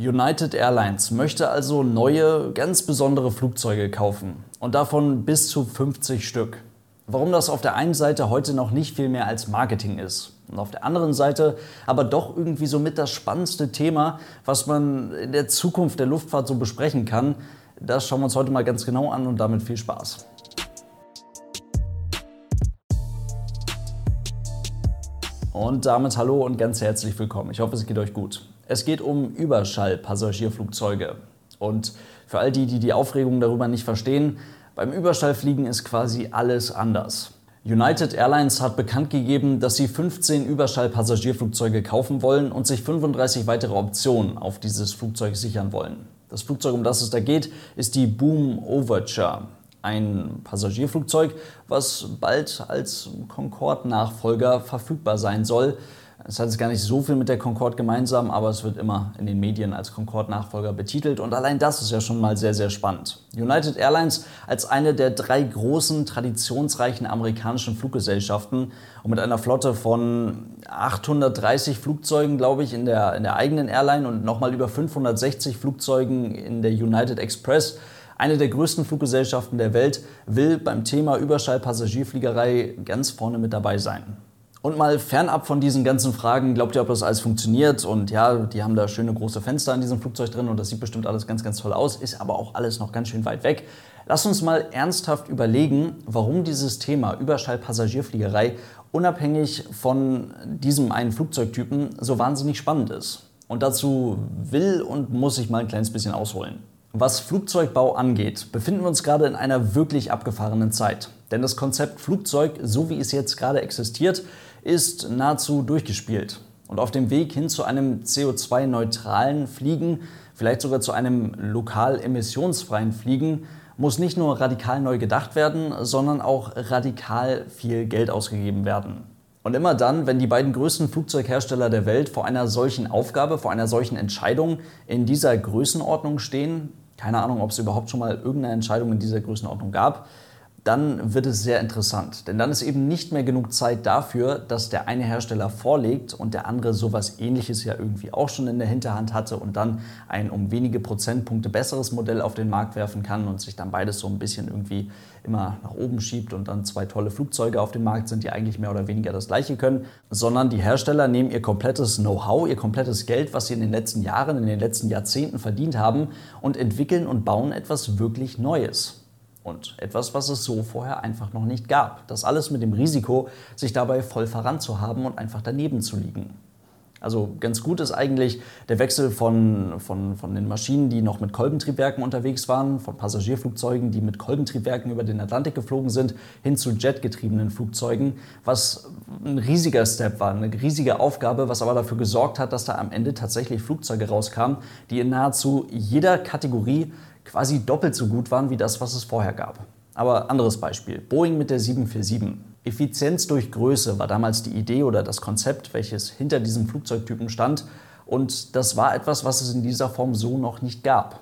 [0.00, 4.44] United Airlines möchte also neue, ganz besondere Flugzeuge kaufen.
[4.60, 6.58] Und davon bis zu 50 Stück.
[7.08, 10.34] Warum das auf der einen Seite heute noch nicht viel mehr als Marketing ist.
[10.46, 15.32] Und auf der anderen Seite aber doch irgendwie somit das spannendste Thema, was man in
[15.32, 17.34] der Zukunft der Luftfahrt so besprechen kann.
[17.80, 20.26] Das schauen wir uns heute mal ganz genau an und damit viel Spaß.
[25.52, 27.50] Und damit hallo und ganz herzlich willkommen.
[27.50, 28.48] Ich hoffe, es geht euch gut.
[28.68, 31.16] Es geht um Überschallpassagierflugzeuge.
[31.58, 31.94] Und
[32.26, 34.36] für all die, die die Aufregung darüber nicht verstehen,
[34.74, 37.32] beim Überschallfliegen ist quasi alles anders.
[37.64, 43.72] United Airlines hat bekannt gegeben, dass sie 15 Überschallpassagierflugzeuge kaufen wollen und sich 35 weitere
[43.74, 46.06] Optionen auf dieses Flugzeug sichern wollen.
[46.28, 49.48] Das Flugzeug, um das es da geht, ist die Boom Overture,
[49.80, 51.34] ein Passagierflugzeug,
[51.68, 55.78] was bald als Concorde-Nachfolger verfügbar sein soll.
[56.24, 59.12] Es hat jetzt gar nicht so viel mit der Concorde gemeinsam, aber es wird immer
[59.18, 62.70] in den Medien als Concorde-Nachfolger betitelt und allein das ist ja schon mal sehr, sehr
[62.70, 63.20] spannend.
[63.36, 68.72] United Airlines als eine der drei großen, traditionsreichen amerikanischen Fluggesellschaften
[69.04, 74.08] und mit einer Flotte von 830 Flugzeugen, glaube ich, in der, in der eigenen Airline
[74.08, 77.78] und nochmal über 560 Flugzeugen in der United Express
[78.16, 84.16] eine der größten Fluggesellschaften der Welt will beim Thema Überschallpassagierfliegerei ganz vorne mit dabei sein.
[84.60, 87.84] Und mal fernab von diesen ganzen Fragen, glaubt ihr, ob das alles funktioniert?
[87.84, 90.80] Und ja, die haben da schöne große Fenster in diesem Flugzeug drin und das sieht
[90.80, 93.68] bestimmt alles ganz, ganz toll aus, ist aber auch alles noch ganz schön weit weg.
[94.06, 98.56] Lasst uns mal ernsthaft überlegen, warum dieses Thema Überschallpassagierfliegerei
[98.90, 103.24] unabhängig von diesem einen Flugzeugtypen so wahnsinnig spannend ist.
[103.46, 106.58] Und dazu will und muss ich mal ein kleines bisschen ausholen.
[106.92, 111.10] Was Flugzeugbau angeht, befinden wir uns gerade in einer wirklich abgefahrenen Zeit.
[111.30, 114.22] Denn das Konzept Flugzeug, so wie es jetzt gerade existiert,
[114.62, 116.40] ist nahezu durchgespielt.
[116.68, 120.00] Und auf dem Weg hin zu einem CO2-neutralen Fliegen,
[120.34, 123.46] vielleicht sogar zu einem lokal emissionsfreien Fliegen,
[123.78, 129.04] muss nicht nur radikal neu gedacht werden, sondern auch radikal viel Geld ausgegeben werden.
[129.44, 133.50] Und immer dann, wenn die beiden größten Flugzeughersteller der Welt vor einer solchen Aufgabe, vor
[133.50, 138.52] einer solchen Entscheidung in dieser Größenordnung stehen, keine Ahnung, ob es überhaupt schon mal irgendeine
[138.52, 140.08] Entscheidung in dieser Größenordnung gab,
[140.64, 142.28] dann wird es sehr interessant.
[142.28, 146.34] Denn dann ist eben nicht mehr genug Zeit dafür, dass der eine Hersteller vorlegt und
[146.34, 150.30] der andere sowas ähnliches ja irgendwie auch schon in der Hinterhand hatte und dann ein
[150.30, 154.08] um wenige Prozentpunkte besseres Modell auf den Markt werfen kann und sich dann beides so
[154.08, 154.90] ein bisschen irgendwie
[155.24, 158.58] immer nach oben schiebt und dann zwei tolle Flugzeuge auf dem Markt sind, die eigentlich
[158.58, 163.06] mehr oder weniger das gleiche können, sondern die Hersteller nehmen ihr komplettes Know-how, ihr komplettes
[163.06, 166.08] Geld, was sie in den letzten Jahren, in den letzten Jahrzehnten verdient haben
[166.40, 169.07] und entwickeln und bauen etwas wirklich Neues.
[169.44, 172.06] Und etwas, was es so vorher einfach noch nicht gab.
[172.08, 176.34] Das alles mit dem Risiko, sich dabei voll voranzuhaben und einfach daneben zu liegen.
[177.00, 181.32] Also ganz gut ist eigentlich der Wechsel von, von, von den Maschinen, die noch mit
[181.32, 186.70] Kolbentriebwerken unterwegs waren, von Passagierflugzeugen, die mit Kolbentriebwerken über den Atlantik geflogen sind, hin zu
[186.70, 188.90] jetgetriebenen Flugzeugen, was
[189.24, 192.90] ein riesiger Step war, eine riesige Aufgabe, was aber dafür gesorgt hat, dass da am
[192.90, 194.56] Ende tatsächlich Flugzeuge rauskamen,
[194.90, 196.92] die in nahezu jeder Kategorie
[197.28, 199.60] quasi doppelt so gut waren wie das, was es vorher gab.
[199.94, 200.98] Aber anderes Beispiel.
[200.98, 202.38] Boeing mit der 747.
[202.64, 207.64] Effizienz durch Größe war damals die Idee oder das Konzept, welches hinter diesem Flugzeugtypen stand.
[208.06, 211.20] Und das war etwas, was es in dieser Form so noch nicht gab.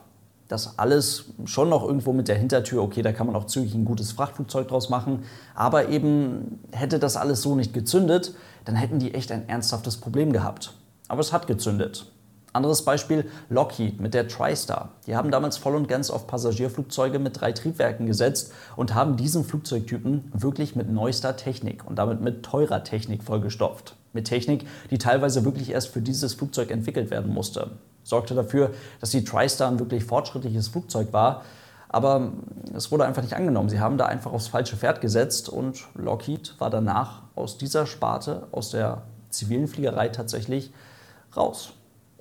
[0.48, 3.84] Das alles schon noch irgendwo mit der Hintertür, okay, da kann man auch zügig ein
[3.84, 5.24] gutes Frachtflugzeug draus machen.
[5.54, 8.34] Aber eben hätte das alles so nicht gezündet,
[8.64, 10.74] dann hätten die echt ein ernsthaftes Problem gehabt.
[11.08, 12.06] Aber es hat gezündet.
[12.56, 14.90] Anderes Beispiel Lockheed mit der TriStar.
[15.06, 19.44] Die haben damals voll und ganz auf Passagierflugzeuge mit drei Triebwerken gesetzt und haben diesen
[19.44, 23.94] Flugzeugtypen wirklich mit neuester Technik und damit mit teurer Technik vollgestopft.
[24.12, 27.72] Mit Technik, die teilweise wirklich erst für dieses Flugzeug entwickelt werden musste.
[28.02, 31.42] Sorgte dafür, dass die TriStar ein wirklich fortschrittliches Flugzeug war,
[31.88, 32.32] aber
[32.74, 33.68] es wurde einfach nicht angenommen.
[33.68, 38.48] Sie haben da einfach aufs falsche Pferd gesetzt und Lockheed war danach aus dieser Sparte,
[38.50, 40.72] aus der zivilen Fliegerei tatsächlich
[41.36, 41.72] raus.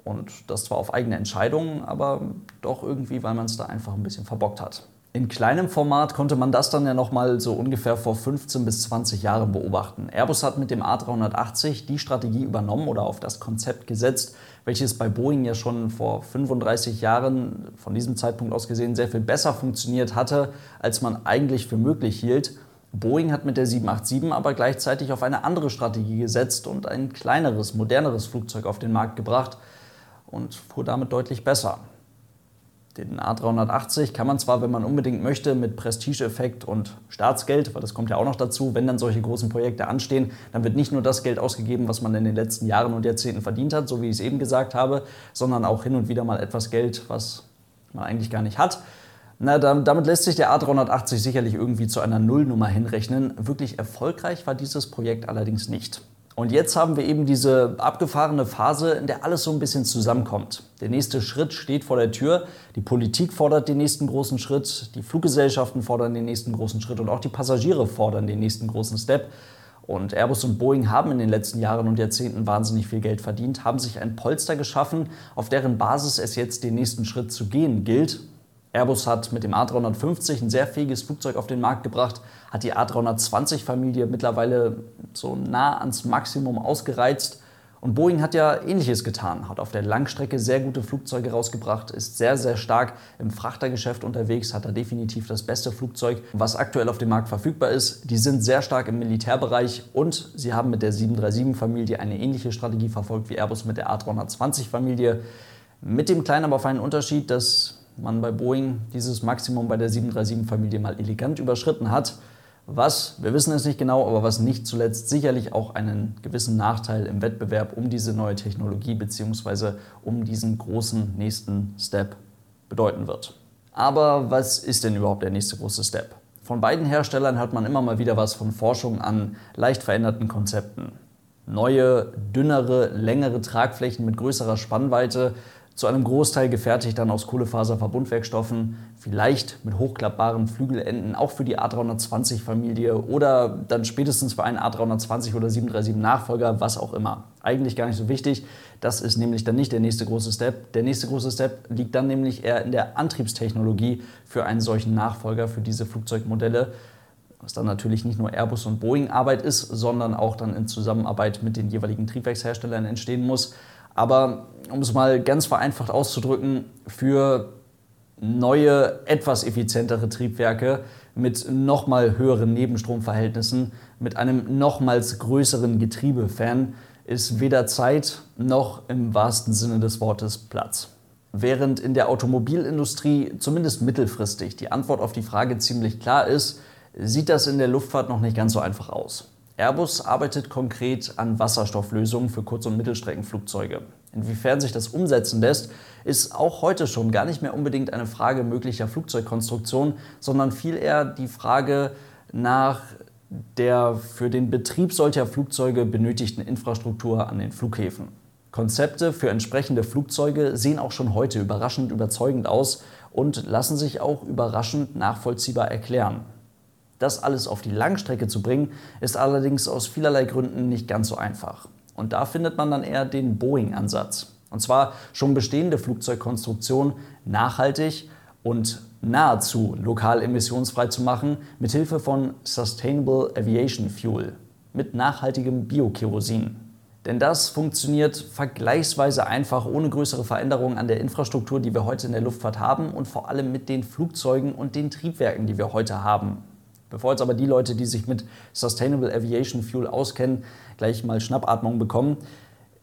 [0.06, 2.22] Und das zwar auf eigene Entscheidung, aber
[2.62, 4.88] doch irgendwie, weil man es da einfach ein bisschen verbockt hat.
[5.16, 9.24] In kleinem Format konnte man das dann ja nochmal so ungefähr vor 15 bis 20
[9.24, 10.10] Jahren beobachten.
[10.12, 14.36] Airbus hat mit dem A380 die Strategie übernommen oder auf das Konzept gesetzt,
[14.66, 19.22] welches bei Boeing ja schon vor 35 Jahren von diesem Zeitpunkt aus gesehen sehr viel
[19.22, 22.52] besser funktioniert hatte, als man eigentlich für möglich hielt.
[22.92, 27.74] Boeing hat mit der 787 aber gleichzeitig auf eine andere Strategie gesetzt und ein kleineres,
[27.74, 29.58] moderneres Flugzeug auf den Markt gebracht,
[30.28, 31.80] und fuhr damit deutlich besser.
[32.98, 37.94] Den A380 kann man zwar, wenn man unbedingt möchte, mit Prestigeeffekt und Staatsgeld, weil das
[37.94, 41.02] kommt ja auch noch dazu, wenn dann solche großen Projekte anstehen, dann wird nicht nur
[41.02, 44.06] das Geld ausgegeben, was man in den letzten Jahren und Jahrzehnten verdient hat, so wie
[44.06, 47.44] ich es eben gesagt habe, sondern auch hin und wieder mal etwas Geld, was
[47.92, 48.80] man eigentlich gar nicht hat.
[49.40, 53.34] Na, damit lässt sich der A380 sicherlich irgendwie zu einer Nullnummer hinrechnen.
[53.38, 56.02] Wirklich erfolgreich war dieses Projekt allerdings nicht.
[56.36, 60.64] Und jetzt haben wir eben diese abgefahrene Phase, in der alles so ein bisschen zusammenkommt.
[60.82, 62.46] Der nächste Schritt steht vor der Tür.
[62.76, 67.08] Die Politik fordert den nächsten großen Schritt, die Fluggesellschaften fordern den nächsten großen Schritt und
[67.08, 69.30] auch die Passagiere fordern den nächsten großen Step.
[69.88, 73.64] Und Airbus und Boeing haben in den letzten Jahren und Jahrzehnten wahnsinnig viel Geld verdient,
[73.64, 77.86] haben sich ein Polster geschaffen, auf deren Basis es jetzt den nächsten Schritt zu gehen
[77.86, 78.20] gilt.
[78.76, 82.20] Airbus hat mit dem A350 ein sehr fähiges Flugzeug auf den Markt gebracht,
[82.52, 84.84] hat die A320-Familie mittlerweile
[85.14, 87.42] so nah ans Maximum ausgereizt.
[87.80, 92.18] Und Boeing hat ja ähnliches getan, hat auf der Langstrecke sehr gute Flugzeuge rausgebracht, ist
[92.18, 96.98] sehr, sehr stark im Frachtergeschäft unterwegs, hat da definitiv das beste Flugzeug, was aktuell auf
[96.98, 98.10] dem Markt verfügbar ist.
[98.10, 102.90] Die sind sehr stark im Militärbereich und sie haben mit der 737-Familie eine ähnliche Strategie
[102.90, 105.22] verfolgt wie Airbus mit der A320-Familie.
[105.82, 110.80] Mit dem kleinen, aber feinen Unterschied, dass man bei Boeing dieses Maximum bei der 737-Familie
[110.80, 112.16] mal elegant überschritten hat.
[112.68, 117.06] Was, wir wissen es nicht genau, aber was nicht zuletzt sicherlich auch einen gewissen Nachteil
[117.06, 119.74] im Wettbewerb um diese neue Technologie bzw.
[120.04, 122.16] um diesen großen nächsten Step
[122.68, 123.36] bedeuten wird.
[123.72, 126.16] Aber was ist denn überhaupt der nächste große Step?
[126.42, 130.94] Von beiden Herstellern hört man immer mal wieder was von Forschung an leicht veränderten Konzepten.
[131.48, 135.36] Neue, dünnere, längere Tragflächen mit größerer Spannweite
[135.76, 142.98] zu einem Großteil gefertigt dann aus Kohlefaserverbundwerkstoffen, vielleicht mit hochklappbaren Flügelenden, auch für die A320-Familie
[142.98, 147.26] oder dann spätestens für einen A320 oder 737-Nachfolger, was auch immer.
[147.44, 148.46] Eigentlich gar nicht so wichtig.
[148.80, 150.72] Das ist nämlich dann nicht der nächste große Step.
[150.72, 155.50] Der nächste große Step liegt dann nämlich eher in der Antriebstechnologie für einen solchen Nachfolger,
[155.50, 156.72] für diese Flugzeugmodelle
[157.46, 161.44] was dann natürlich nicht nur Airbus und Boeing Arbeit ist, sondern auch dann in Zusammenarbeit
[161.44, 163.54] mit den jeweiligen Triebwerksherstellern entstehen muss.
[163.96, 167.54] Aber um es mal ganz vereinfacht auszudrücken, für
[168.20, 170.82] neue, etwas effizientere Triebwerke
[171.16, 176.76] mit nochmal höheren Nebenstromverhältnissen, mit einem nochmals größeren Getriebefan
[177.06, 180.90] ist weder Zeit noch im wahrsten Sinne des Wortes Platz.
[181.32, 186.60] Während in der Automobilindustrie zumindest mittelfristig die Antwort auf die Frage ziemlich klar ist,
[186.98, 189.35] sieht das in der Luftfahrt noch nicht ganz so einfach aus.
[189.58, 193.84] Airbus arbeitet konkret an Wasserstofflösungen für Kurz- und Mittelstreckenflugzeuge.
[194.12, 195.72] Inwiefern sich das umsetzen lässt,
[196.04, 201.06] ist auch heute schon gar nicht mehr unbedingt eine Frage möglicher Flugzeugkonstruktion, sondern viel eher
[201.06, 201.92] die Frage
[202.34, 202.82] nach
[203.58, 208.10] der für den Betrieb solcher Flugzeuge benötigten Infrastruktur an den Flughäfen.
[208.52, 214.24] Konzepte für entsprechende Flugzeuge sehen auch schon heute überraschend überzeugend aus und lassen sich auch
[214.24, 216.22] überraschend nachvollziehbar erklären.
[217.00, 218.72] Das alles auf die Langstrecke zu bringen,
[219.02, 221.68] ist allerdings aus vielerlei Gründen nicht ganz so einfach.
[221.96, 224.34] Und da findet man dann eher den Boeing-Ansatz.
[224.50, 226.94] Und zwar schon bestehende Flugzeugkonstruktionen
[227.26, 228.10] nachhaltig
[228.44, 234.34] und nahezu lokal emissionsfrei zu machen, mit Hilfe von Sustainable Aviation Fuel,
[234.74, 236.58] mit nachhaltigem Biokerosin.
[237.06, 242.14] Denn das funktioniert vergleichsweise einfach ohne größere Veränderungen an der Infrastruktur, die wir heute in
[242.14, 246.04] der Luftfahrt haben und vor allem mit den Flugzeugen und den Triebwerken, die wir heute
[246.04, 246.44] haben.
[246.96, 250.46] Bevor jetzt aber die Leute, die sich mit Sustainable Aviation Fuel auskennen,
[250.78, 252.16] gleich mal Schnappatmung bekommen.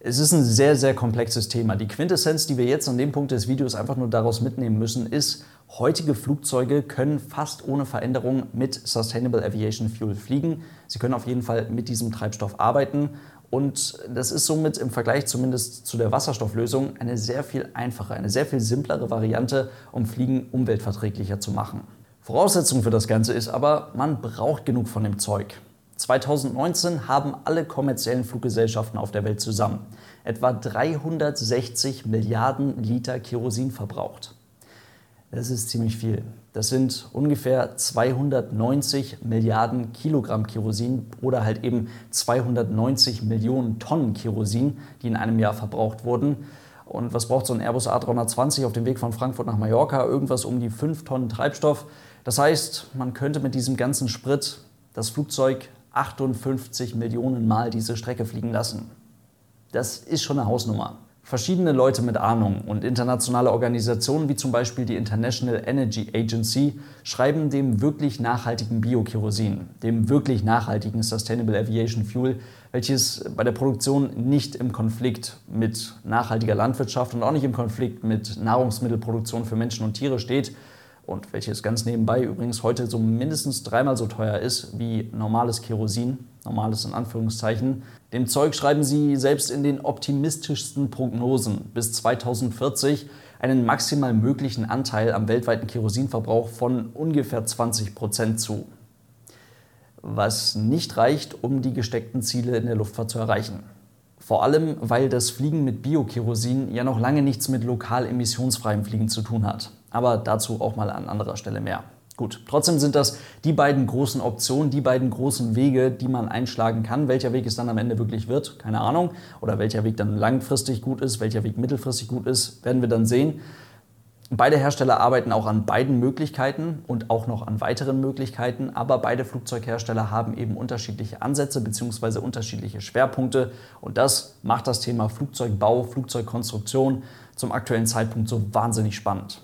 [0.00, 1.76] Es ist ein sehr, sehr komplexes Thema.
[1.76, 5.06] Die Quintessenz, die wir jetzt an dem Punkt des Videos einfach nur daraus mitnehmen müssen,
[5.06, 5.46] ist,
[5.78, 10.60] heutige Flugzeuge können fast ohne Veränderung mit Sustainable Aviation Fuel fliegen.
[10.88, 13.08] Sie können auf jeden Fall mit diesem Treibstoff arbeiten.
[13.48, 18.28] Und das ist somit im Vergleich zumindest zu der Wasserstofflösung eine sehr viel einfache, eine
[18.28, 21.84] sehr viel simplere Variante, um Fliegen umweltverträglicher zu machen.
[22.24, 25.60] Voraussetzung für das Ganze ist aber, man braucht genug von dem Zeug.
[25.96, 29.80] 2019 haben alle kommerziellen Fluggesellschaften auf der Welt zusammen
[30.22, 34.36] etwa 360 Milliarden Liter Kerosin verbraucht.
[35.32, 36.22] Das ist ziemlich viel.
[36.52, 45.08] Das sind ungefähr 290 Milliarden Kilogramm Kerosin oder halt eben 290 Millionen Tonnen Kerosin, die
[45.08, 46.36] in einem Jahr verbraucht wurden.
[46.86, 50.04] Und was braucht so ein Airbus A320 auf dem Weg von Frankfurt nach Mallorca?
[50.04, 51.86] Irgendwas um die 5 Tonnen Treibstoff.
[52.24, 54.58] Das heißt, man könnte mit diesem ganzen Sprit
[54.94, 58.90] das Flugzeug 58 Millionen Mal diese Strecke fliegen lassen.
[59.72, 60.98] Das ist schon eine Hausnummer.
[61.24, 67.48] Verschiedene Leute mit Ahnung und internationale Organisationen wie zum Beispiel die International Energy Agency schreiben
[67.48, 72.40] dem wirklich nachhaltigen Biokerosin, dem wirklich nachhaltigen Sustainable Aviation Fuel,
[72.72, 78.02] welches bei der Produktion nicht im Konflikt mit nachhaltiger Landwirtschaft und auch nicht im Konflikt
[78.02, 80.52] mit Nahrungsmittelproduktion für Menschen und Tiere steht,
[81.04, 86.18] und welches ganz nebenbei übrigens heute so mindestens dreimal so teuer ist wie normales Kerosin,
[86.44, 87.82] normales in Anführungszeichen.
[88.12, 95.12] Dem Zeug schreiben sie selbst in den optimistischsten Prognosen bis 2040 einen maximal möglichen Anteil
[95.12, 98.66] am weltweiten Kerosinverbrauch von ungefähr 20 Prozent zu.
[100.00, 103.64] Was nicht reicht, um die gesteckten Ziele in der Luftfahrt zu erreichen.
[104.18, 109.08] Vor allem, weil das Fliegen mit Biokerosin ja noch lange nichts mit lokal emissionsfreiem Fliegen
[109.08, 109.72] zu tun hat.
[109.92, 111.84] Aber dazu auch mal an anderer Stelle mehr.
[112.16, 116.82] Gut, trotzdem sind das die beiden großen Optionen, die beiden großen Wege, die man einschlagen
[116.82, 117.08] kann.
[117.08, 119.12] Welcher Weg es dann am Ende wirklich wird, keine Ahnung.
[119.40, 123.06] Oder welcher Weg dann langfristig gut ist, welcher Weg mittelfristig gut ist, werden wir dann
[123.06, 123.40] sehen.
[124.34, 129.26] Beide Hersteller arbeiten auch an beiden Möglichkeiten und auch noch an weiteren Möglichkeiten, aber beide
[129.26, 132.18] Flugzeughersteller haben eben unterschiedliche Ansätze bzw.
[132.18, 137.02] unterschiedliche Schwerpunkte und das macht das Thema Flugzeugbau, Flugzeugkonstruktion
[137.36, 139.42] zum aktuellen Zeitpunkt so wahnsinnig spannend.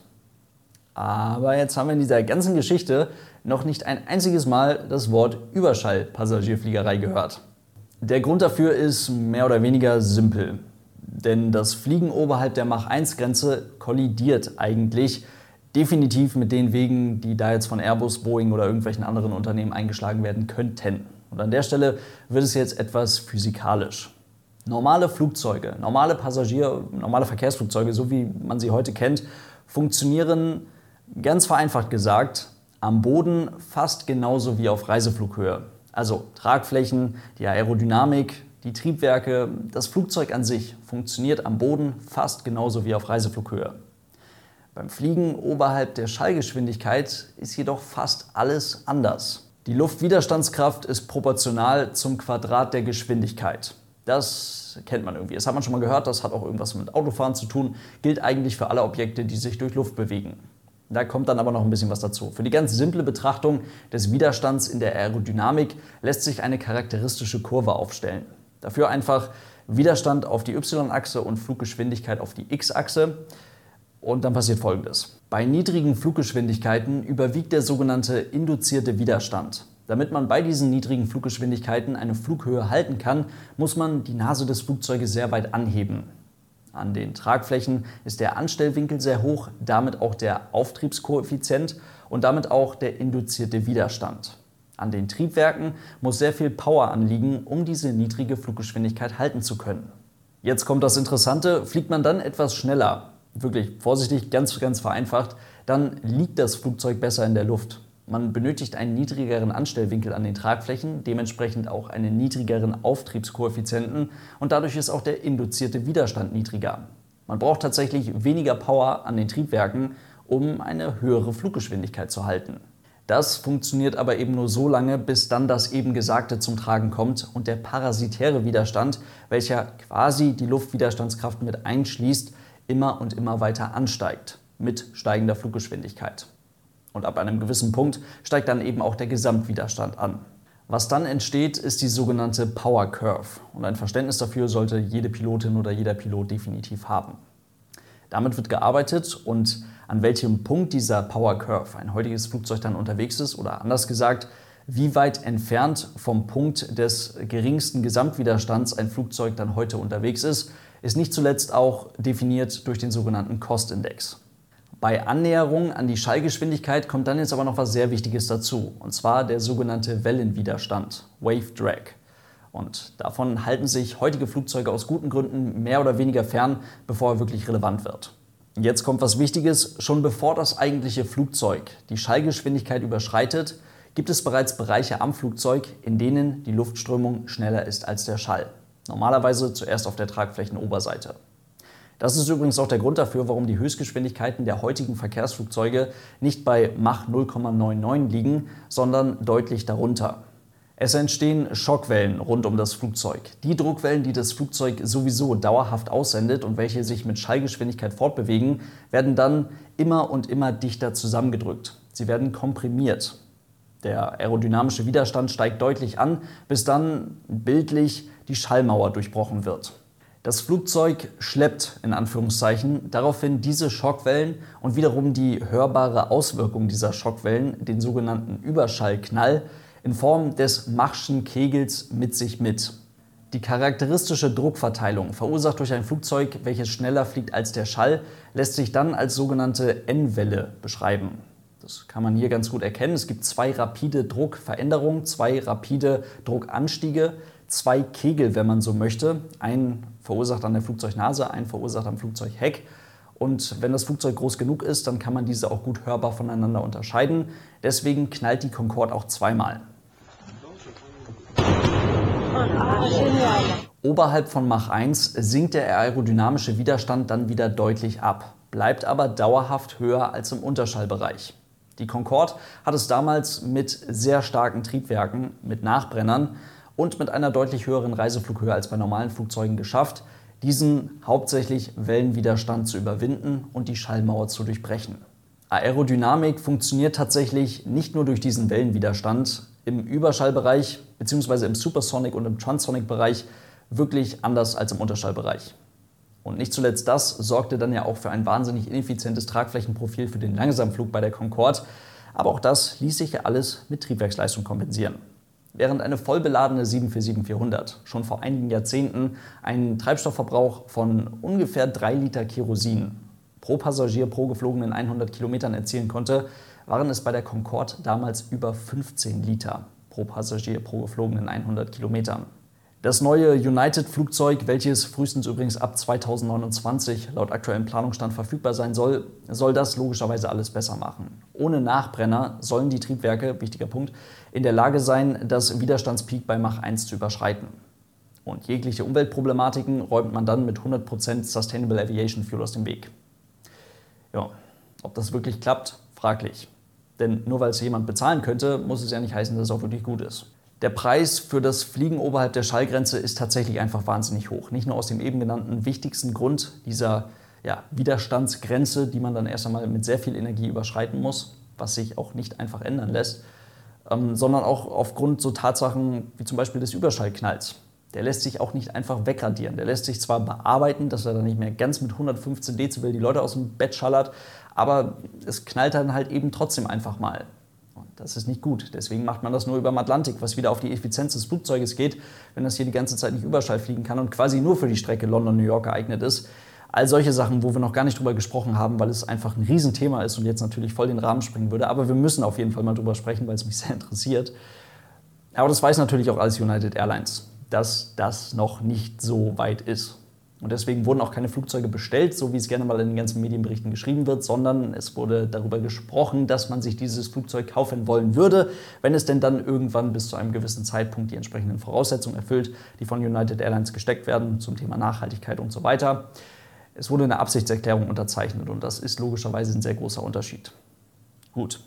[0.98, 3.10] Aber jetzt haben wir in dieser ganzen Geschichte
[3.44, 7.42] noch nicht ein einziges Mal das Wort Überschallpassagierfliegerei gehört.
[8.00, 10.58] Der Grund dafür ist mehr oder weniger simpel.
[11.00, 15.24] Denn das Fliegen oberhalb der Mach-1-Grenze kollidiert eigentlich
[15.76, 20.24] definitiv mit den Wegen, die da jetzt von Airbus, Boeing oder irgendwelchen anderen Unternehmen eingeschlagen
[20.24, 21.06] werden könnten.
[21.30, 24.12] Und an der Stelle wird es jetzt etwas physikalisch.
[24.66, 29.22] Normale Flugzeuge, normale Passagier, normale Verkehrsflugzeuge, so wie man sie heute kennt,
[29.64, 30.62] funktionieren
[31.20, 32.50] ganz vereinfacht gesagt
[32.80, 35.62] am Boden fast genauso wie auf Reiseflughöhe.
[35.92, 42.84] Also Tragflächen, die Aerodynamik, die Triebwerke, das Flugzeug an sich funktioniert am Boden fast genauso
[42.84, 43.74] wie auf Reiseflughöhe.
[44.74, 49.48] Beim Fliegen oberhalb der Schallgeschwindigkeit ist jedoch fast alles anders.
[49.66, 53.74] Die Luftwiderstandskraft ist proportional zum Quadrat der Geschwindigkeit.
[54.04, 55.34] Das kennt man irgendwie.
[55.34, 58.22] Das hat man schon mal gehört, das hat auch irgendwas mit Autofahren zu tun, gilt
[58.22, 60.38] eigentlich für alle Objekte, die sich durch Luft bewegen.
[60.90, 62.30] Da kommt dann aber noch ein bisschen was dazu.
[62.30, 63.60] Für die ganz simple Betrachtung
[63.92, 68.24] des Widerstands in der Aerodynamik lässt sich eine charakteristische Kurve aufstellen.
[68.60, 69.30] Dafür einfach
[69.66, 73.18] Widerstand auf die y-Achse und Fluggeschwindigkeit auf die x-Achse.
[74.00, 75.20] Und dann passiert Folgendes.
[75.28, 79.66] Bei niedrigen Fluggeschwindigkeiten überwiegt der sogenannte induzierte Widerstand.
[79.86, 83.26] Damit man bei diesen niedrigen Fluggeschwindigkeiten eine Flughöhe halten kann,
[83.56, 86.04] muss man die Nase des Flugzeuges sehr weit anheben.
[86.78, 91.76] An den Tragflächen ist der Anstellwinkel sehr hoch, damit auch der Auftriebskoeffizient
[92.08, 94.38] und damit auch der induzierte Widerstand.
[94.76, 99.92] An den Triebwerken muss sehr viel Power anliegen, um diese niedrige Fluggeschwindigkeit halten zu können.
[100.40, 105.34] Jetzt kommt das Interessante, fliegt man dann etwas schneller, wirklich vorsichtig, ganz, ganz vereinfacht,
[105.66, 107.80] dann liegt das Flugzeug besser in der Luft.
[108.10, 114.10] Man benötigt einen niedrigeren Anstellwinkel an den Tragflächen, dementsprechend auch einen niedrigeren Auftriebskoeffizienten
[114.40, 116.88] und dadurch ist auch der induzierte Widerstand niedriger.
[117.26, 119.96] Man braucht tatsächlich weniger Power an den Triebwerken,
[120.26, 122.60] um eine höhere Fluggeschwindigkeit zu halten.
[123.06, 127.28] Das funktioniert aber eben nur so lange, bis dann das eben Gesagte zum Tragen kommt
[127.34, 132.32] und der parasitäre Widerstand, welcher quasi die Luftwiderstandskraft mit einschließt,
[132.66, 136.26] immer und immer weiter ansteigt mit steigender Fluggeschwindigkeit.
[136.98, 140.18] Und ab einem gewissen Punkt steigt dann eben auch der Gesamtwiderstand an.
[140.66, 143.38] Was dann entsteht, ist die sogenannte Power Curve.
[143.52, 147.18] Und ein Verständnis dafür sollte jede Pilotin oder jeder Pilot definitiv haben.
[148.10, 153.20] Damit wird gearbeitet und an welchem Punkt dieser Power Curve ein heutiges Flugzeug dann unterwegs
[153.20, 154.26] ist oder anders gesagt,
[154.66, 160.50] wie weit entfernt vom Punkt des geringsten Gesamtwiderstands ein Flugzeug dann heute unterwegs ist,
[160.82, 164.20] ist nicht zuletzt auch definiert durch den sogenannten Cost-Index.
[164.80, 168.92] Bei Annäherung an die Schallgeschwindigkeit kommt dann jetzt aber noch was sehr Wichtiges dazu, und
[168.92, 171.94] zwar der sogenannte Wellenwiderstand, Wave Drag.
[172.52, 177.18] Und davon halten sich heutige Flugzeuge aus guten Gründen mehr oder weniger fern, bevor er
[177.18, 178.14] wirklich relevant wird.
[178.56, 179.74] Jetzt kommt was Wichtiges.
[179.80, 183.58] Schon bevor das eigentliche Flugzeug die Schallgeschwindigkeit überschreitet,
[183.96, 188.46] gibt es bereits Bereiche am Flugzeug, in denen die Luftströmung schneller ist als der Schall.
[188.86, 191.16] Normalerweise zuerst auf der Tragflächenoberseite.
[191.98, 195.88] Das ist übrigens auch der Grund dafür, warum die Höchstgeschwindigkeiten der heutigen Verkehrsflugzeuge
[196.20, 200.22] nicht bei Mach 0,99 liegen, sondern deutlich darunter.
[200.76, 203.22] Es entstehen Schockwellen rund um das Flugzeug.
[203.42, 208.60] Die Druckwellen, die das Flugzeug sowieso dauerhaft aussendet und welche sich mit Schallgeschwindigkeit fortbewegen,
[208.92, 211.80] werden dann immer und immer dichter zusammengedrückt.
[211.92, 213.18] Sie werden komprimiert.
[213.82, 219.72] Der aerodynamische Widerstand steigt deutlich an, bis dann bildlich die Schallmauer durchbrochen wird.
[220.28, 227.64] Das Flugzeug schleppt in Anführungszeichen daraufhin diese Schockwellen und wiederum die hörbare Auswirkung dieser Schockwellen,
[227.64, 229.40] den sogenannten Überschallknall,
[229.84, 232.74] in Form des Machschen Kegels mit sich mit.
[233.32, 238.02] Die charakteristische Druckverteilung, verursacht durch ein Flugzeug, welches schneller fliegt als der Schall,
[238.34, 241.22] lässt sich dann als sogenannte N-Welle beschreiben.
[241.62, 242.92] Das kann man hier ganz gut erkennen.
[242.92, 247.14] Es gibt zwei rapide Druckveränderungen, zwei rapide Druckanstiege,
[247.48, 249.22] zwei Kegel, wenn man so möchte.
[249.40, 252.66] Ein verursacht an der Flugzeugnase, ein verursacht am Flugzeugheck.
[253.14, 256.62] Und wenn das Flugzeug groß genug ist, dann kann man diese auch gut hörbar voneinander
[256.62, 257.30] unterscheiden.
[257.62, 259.60] Deswegen knallt die Concorde auch zweimal.
[263.82, 269.80] Oberhalb von Mach 1 sinkt der aerodynamische Widerstand dann wieder deutlich ab, bleibt aber dauerhaft
[269.80, 271.34] höher als im Unterschallbereich.
[271.78, 276.36] Die Concorde hat es damals mit sehr starken Triebwerken, mit Nachbrennern
[276.78, 280.04] und mit einer deutlich höheren Reiseflughöhe als bei normalen Flugzeugen geschafft,
[280.44, 284.94] diesen hauptsächlich Wellenwiderstand zu überwinden und die Schallmauer zu durchbrechen.
[285.48, 291.46] Aerodynamik funktioniert tatsächlich nicht nur durch diesen Wellenwiderstand im Überschallbereich bzw.
[291.46, 293.24] im Supersonic und im Transonic-Bereich
[293.70, 295.56] wirklich anders als im Unterschallbereich.
[296.22, 300.36] Und nicht zuletzt das sorgte dann ja auch für ein wahnsinnig ineffizientes Tragflächenprofil für den
[300.36, 301.62] Langsamflug bei der Concorde.
[302.14, 305.07] Aber auch das ließ sich ja alles mit Triebwerksleistung kompensieren.
[305.54, 312.92] Während eine vollbeladene 747-400 schon vor einigen Jahrzehnten einen Treibstoffverbrauch von ungefähr 3 Liter Kerosin
[313.40, 316.28] pro Passagier pro geflogenen 100 Kilometern erzielen konnte,
[316.66, 322.26] waren es bei der Concorde damals über 15 Liter pro Passagier pro geflogenen 100 Kilometern.
[322.80, 329.52] Das neue United-Flugzeug, welches frühestens übrigens ab 2029 laut aktuellem Planungsstand verfügbar sein soll, soll
[329.52, 331.20] das logischerweise alles besser machen.
[331.32, 333.92] Ohne Nachbrenner sollen die Triebwerke, wichtiger Punkt,
[334.30, 337.48] in der Lage sein, das Widerstandspeak bei Mach 1 zu überschreiten.
[338.22, 342.92] Und jegliche Umweltproblematiken räumt man dann mit 100% Sustainable Aviation Fuel aus dem Weg.
[344.14, 344.30] Ja,
[344.84, 346.46] ob das wirklich klappt, fraglich.
[347.00, 349.62] Denn nur weil es jemand bezahlen könnte, muss es ja nicht heißen, dass es auch
[349.62, 350.26] wirklich gut ist.
[350.60, 354.50] Der Preis für das Fliegen oberhalb der Schallgrenze ist tatsächlich einfach wahnsinnig hoch.
[354.50, 357.10] Nicht nur aus dem eben genannten wichtigsten Grund dieser
[357.44, 361.96] ja, Widerstandsgrenze, die man dann erst einmal mit sehr viel Energie überschreiten muss, was sich
[361.96, 363.22] auch nicht einfach ändern lässt,
[363.88, 367.54] ähm, sondern auch aufgrund so Tatsachen wie zum Beispiel des Überschallknalls.
[367.94, 369.56] Der lässt sich auch nicht einfach wegradieren.
[369.56, 372.98] Der lässt sich zwar bearbeiten, dass er dann nicht mehr ganz mit 115 Dezibel die
[372.98, 374.10] Leute aus dem Bett schallert,
[374.54, 377.24] aber es knallt dann halt eben trotzdem einfach mal.
[377.98, 378.70] Das ist nicht gut.
[378.74, 381.74] Deswegen macht man das nur über dem Atlantik, was wieder auf die Effizienz des Flugzeuges
[381.74, 382.00] geht,
[382.36, 384.76] wenn das hier die ganze Zeit nicht Überschall fliegen kann und quasi nur für die
[384.76, 386.28] Strecke London-New York geeignet ist.
[386.70, 389.42] All solche Sachen, wo wir noch gar nicht drüber gesprochen haben, weil es einfach ein
[389.42, 391.68] Riesenthema ist und jetzt natürlich voll den Rahmen springen würde.
[391.68, 394.32] Aber wir müssen auf jeden Fall mal drüber sprechen, weil es mich sehr interessiert.
[395.34, 399.98] Aber das weiß natürlich auch alles United Airlines, dass das noch nicht so weit ist.
[400.40, 403.20] Und deswegen wurden auch keine Flugzeuge bestellt, so wie es gerne mal in den ganzen
[403.20, 408.14] Medienberichten geschrieben wird, sondern es wurde darüber gesprochen, dass man sich dieses Flugzeug kaufen wollen
[408.14, 412.52] würde, wenn es denn dann irgendwann bis zu einem gewissen Zeitpunkt die entsprechenden Voraussetzungen erfüllt,
[412.78, 416.10] die von United Airlines gesteckt werden zum Thema Nachhaltigkeit und so weiter.
[416.74, 420.52] Es wurde eine Absichtserklärung unterzeichnet und das ist logischerweise ein sehr großer Unterschied.
[421.32, 421.60] Gut,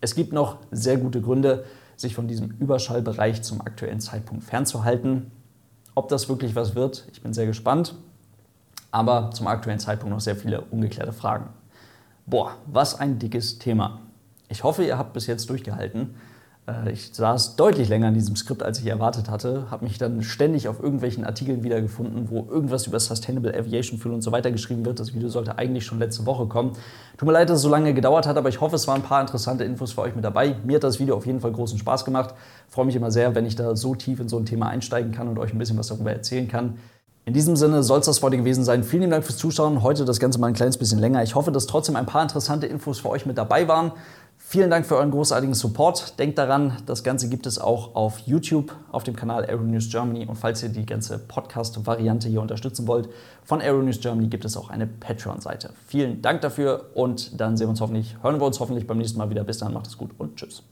[0.00, 1.64] es gibt noch sehr gute Gründe,
[1.96, 5.30] sich von diesem Überschallbereich zum aktuellen Zeitpunkt fernzuhalten.
[5.96, 7.96] Ob das wirklich was wird, ich bin sehr gespannt
[8.96, 11.50] aber zum aktuellen Zeitpunkt noch sehr viele ungeklärte Fragen.
[12.24, 14.00] Boah, was ein dickes Thema.
[14.48, 16.14] Ich hoffe, ihr habt bis jetzt durchgehalten.
[16.66, 20.22] Äh, ich saß deutlich länger in diesem Skript, als ich erwartet hatte, habe mich dann
[20.22, 24.84] ständig auf irgendwelchen Artikeln wiedergefunden, wo irgendwas über Sustainable Aviation Fuel und so weiter geschrieben
[24.84, 25.00] wird.
[25.00, 26.72] Das Video sollte eigentlich schon letzte Woche kommen.
[27.16, 29.06] Tut mir leid, dass es so lange gedauert hat, aber ich hoffe, es waren ein
[29.06, 30.56] paar interessante Infos für euch mit dabei.
[30.64, 32.34] Mir hat das Video auf jeden Fall großen Spaß gemacht.
[32.68, 35.12] Ich freue mich immer sehr, wenn ich da so tief in so ein Thema einsteigen
[35.12, 36.78] kann und euch ein bisschen was darüber erzählen kann.
[37.24, 38.84] In diesem Sinne soll es das heute gewesen sein.
[38.84, 39.82] Vielen Dank fürs Zuschauen.
[39.82, 41.24] Heute das Ganze mal ein kleines bisschen länger.
[41.24, 43.90] Ich hoffe, dass trotzdem ein paar interessante Infos für euch mit dabei waren.
[44.48, 46.20] Vielen Dank für euren großartigen Support.
[46.20, 50.24] Denkt daran, das Ganze gibt es auch auf YouTube, auf dem Kanal Aeronews Germany.
[50.24, 53.08] Und falls ihr die ganze Podcast-Variante hier unterstützen wollt,
[53.42, 55.70] von Aeronews Germany gibt es auch eine Patreon-Seite.
[55.88, 59.18] Vielen Dank dafür und dann sehen wir uns hoffentlich, hören wir uns hoffentlich beim nächsten
[59.18, 59.42] Mal wieder.
[59.42, 60.62] Bis dann, macht es gut und tschüss.